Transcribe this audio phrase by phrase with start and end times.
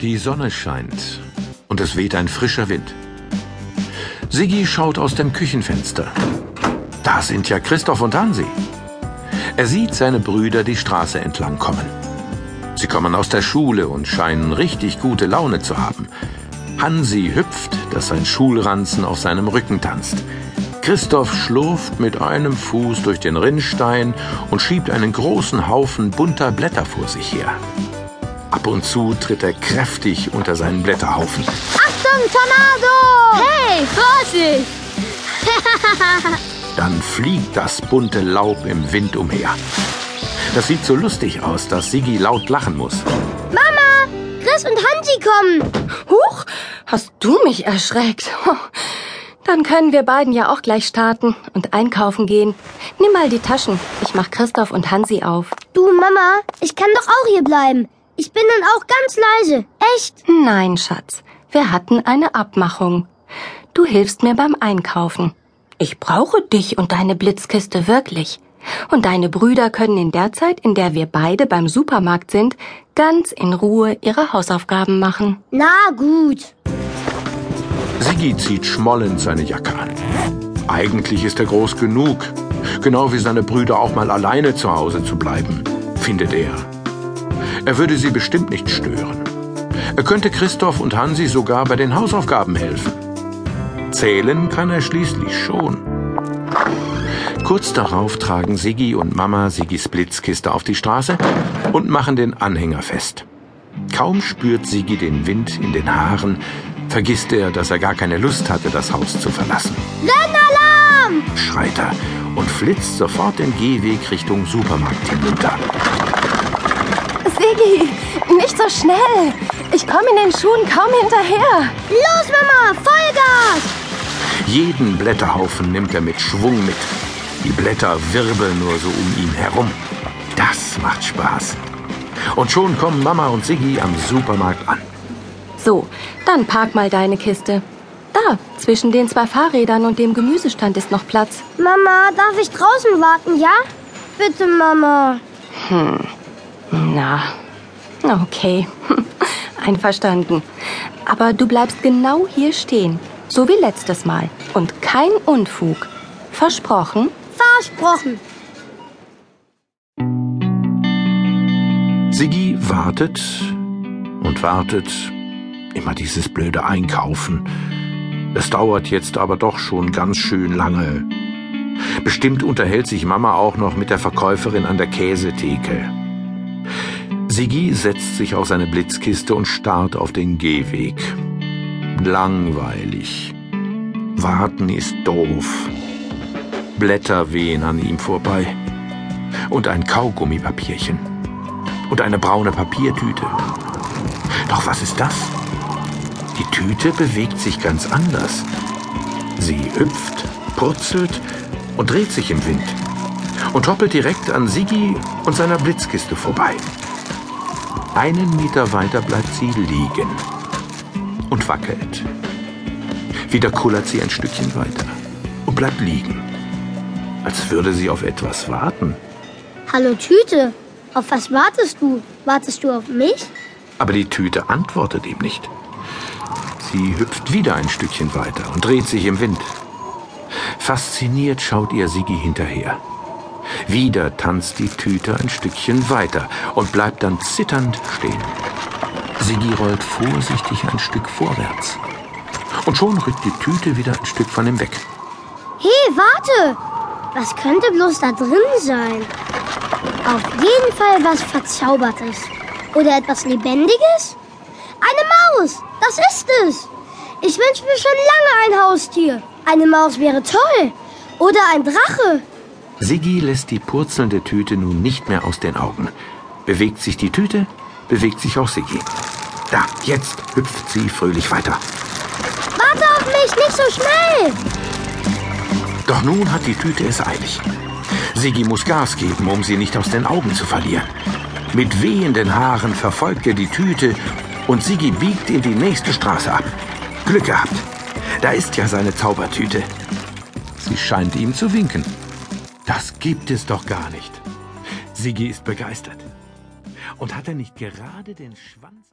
[0.00, 1.18] Die Sonne scheint
[1.66, 2.94] und es weht ein frischer Wind.
[4.30, 6.06] Siggi schaut aus dem Küchenfenster.
[7.02, 8.46] Da sind ja Christoph und Hansi.
[9.56, 11.84] Er sieht seine Brüder die Straße entlang kommen.
[12.76, 16.06] Sie kommen aus der Schule und scheinen richtig gute Laune zu haben.
[16.80, 20.22] Hansi hüpft, dass sein Schulranzen auf seinem Rücken tanzt.
[20.80, 24.14] Christoph schlurft mit einem Fuß durch den Rinnstein
[24.52, 27.50] und schiebt einen großen Haufen bunter Blätter vor sich her.
[28.50, 31.44] Ab und zu tritt er kräftig unter seinen Blätterhaufen.
[31.46, 33.46] Achtung, Tornado!
[33.46, 34.66] Hey, Vorsicht!
[36.76, 39.54] Dann fliegt das bunte Laub im Wind umher.
[40.54, 42.94] Das sieht so lustig aus, dass Sigi laut lachen muss.
[43.50, 44.08] Mama,
[44.42, 45.72] Chris und Hansi kommen.
[46.08, 46.44] Huch,
[46.86, 48.30] hast du mich erschreckt?
[49.44, 52.54] Dann können wir beiden ja auch gleich starten und einkaufen gehen.
[52.98, 53.78] Nimm mal die Taschen.
[54.02, 55.50] Ich mach Christoph und Hansi auf.
[55.74, 57.88] Du, Mama, ich kann doch auch hier bleiben.
[58.20, 59.64] Ich bin dann auch ganz leise.
[59.94, 60.24] Echt?
[60.28, 61.22] Nein, Schatz.
[61.52, 63.06] Wir hatten eine Abmachung.
[63.74, 65.34] Du hilfst mir beim Einkaufen.
[65.78, 68.40] Ich brauche dich und deine Blitzkiste wirklich.
[68.90, 72.56] Und deine Brüder können in der Zeit, in der wir beide beim Supermarkt sind,
[72.96, 75.36] ganz in Ruhe ihre Hausaufgaben machen.
[75.52, 76.54] Na gut.
[78.00, 79.90] Sigi zieht schmollend seine Jacke an.
[80.66, 82.18] Eigentlich ist er groß genug,
[82.82, 85.62] genau wie seine Brüder auch mal alleine zu Hause zu bleiben,
[85.94, 86.67] findet er.
[87.64, 89.18] Er würde sie bestimmt nicht stören.
[89.96, 92.92] Er könnte Christoph und Hansi sogar bei den Hausaufgaben helfen.
[93.90, 95.78] Zählen kann er schließlich schon.
[97.44, 101.16] Kurz darauf tragen Siggi und Mama Siggis Blitzkiste auf die Straße
[101.72, 103.24] und machen den Anhänger fest.
[103.94, 106.38] Kaum spürt Siggi den Wind in den Haaren,
[106.88, 109.74] vergisst er, dass er gar keine Lust hatte, das Haus zu verlassen.
[110.02, 111.22] Rennalarm!
[111.36, 111.92] Schreit er
[112.34, 115.58] und flitzt sofort den Gehweg Richtung Supermarkt hinunter.
[117.58, 117.88] Siggi,
[118.34, 119.32] nicht so schnell.
[119.72, 121.70] Ich komme in den Schuhen kaum hinterher.
[121.90, 123.62] Los, Mama, Vollgas!
[124.46, 126.76] Jeden Blätterhaufen nimmt er mit Schwung mit.
[127.44, 129.70] Die Blätter wirbeln nur so um ihn herum.
[130.36, 131.56] Das macht Spaß.
[132.36, 134.80] Und schon kommen Mama und Siggi am Supermarkt an.
[135.56, 135.86] So,
[136.26, 137.62] dann park mal deine Kiste.
[138.12, 141.42] Da, zwischen den zwei Fahrrädern und dem Gemüsestand ist noch Platz.
[141.58, 143.52] Mama, darf ich draußen warten, ja?
[144.18, 145.20] Bitte, Mama.
[146.70, 147.20] Na,
[148.08, 148.66] okay.
[149.64, 150.42] Einverstanden.
[151.04, 152.98] Aber du bleibst genau hier stehen,
[153.28, 154.28] so wie letztes Mal.
[154.54, 155.88] Und kein Unfug.
[156.32, 157.10] Versprochen?
[157.36, 158.20] Versprochen.
[162.10, 163.20] Siggi wartet
[164.22, 164.90] und wartet.
[165.74, 167.44] Immer dieses blöde Einkaufen.
[168.34, 171.04] Es dauert jetzt aber doch schon ganz schön lange.
[172.04, 175.97] Bestimmt unterhält sich Mama auch noch mit der Verkäuferin an der Käsetheke.
[177.38, 180.96] Siggi setzt sich auf seine Blitzkiste und starrt auf den Gehweg.
[182.02, 183.32] Langweilig.
[184.16, 185.46] Warten ist doof.
[186.80, 188.56] Blätter wehen an ihm vorbei.
[189.50, 190.98] Und ein Kaugummipapierchen.
[191.90, 193.22] Und eine braune Papiertüte.
[194.48, 195.14] Doch was ist das?
[196.40, 198.42] Die Tüte bewegt sich ganz anders.
[199.38, 200.24] Sie hüpft,
[200.56, 201.20] purzelt
[201.76, 202.66] und dreht sich im Wind.
[203.52, 206.56] Und hoppelt direkt an Siggi und seiner Blitzkiste vorbei.
[207.94, 210.08] Einen Meter weiter bleibt sie liegen
[211.30, 212.04] und wackelt.
[213.30, 214.86] Wieder kullert sie ein Stückchen weiter
[215.46, 216.20] und bleibt liegen,
[217.24, 218.94] als würde sie auf etwas warten.
[219.72, 220.52] Hallo, Tüte.
[220.94, 222.02] Auf was wartest du?
[222.24, 223.26] Wartest du auf mich?
[223.78, 225.48] Aber die Tüte antwortet ihm nicht.
[226.72, 229.38] Sie hüpft wieder ein Stückchen weiter und dreht sich im Wind.
[230.58, 232.78] Fasziniert schaut ihr Sigi hinterher.
[233.66, 238.22] Wieder tanzt die Tüte ein Stückchen weiter und bleibt dann zitternd stehen.
[239.20, 241.76] Sigi rollt vorsichtig ein Stück vorwärts.
[242.66, 244.70] Und schon rückt die Tüte wieder ein Stück von ihm weg.
[245.58, 246.56] Hey, warte!
[247.14, 249.04] Was könnte bloß da drin sein?
[250.06, 252.22] Auf jeden Fall was Verzaubertes.
[252.74, 254.16] Oder etwas Lebendiges?
[254.80, 255.56] Eine Maus!
[255.80, 256.68] Das ist es!
[257.20, 259.22] Ich wünsche mir schon lange ein Haustier.
[259.44, 260.72] Eine Maus wäre toll.
[261.18, 262.22] Oder ein Drache.
[262.80, 265.88] Siggi lässt die purzelnde Tüte nun nicht mehr aus den Augen.
[266.46, 267.46] Bewegt sich die Tüte,
[267.88, 268.78] bewegt sich auch Siggi.
[269.50, 271.58] Da, jetzt hüpft sie fröhlich weiter.
[272.56, 274.32] Warte auf mich, nicht so schnell!
[275.86, 277.40] Doch nun hat die Tüte es eilig.
[278.14, 280.86] Siggi muss Gas geben, um sie nicht aus den Augen zu verlieren.
[281.54, 283.94] Mit wehenden Haaren verfolgt er die Tüte
[284.46, 286.44] und Siggi biegt in die nächste Straße ab.
[287.06, 287.54] Glück gehabt.
[288.20, 289.62] Da ist ja seine Zaubertüte.
[290.58, 291.84] Sie scheint ihm zu winken.
[292.68, 294.12] Das gibt es doch gar nicht.
[294.92, 296.04] Siggi ist begeistert.
[296.98, 298.86] Und hat er nicht gerade den Schwanz...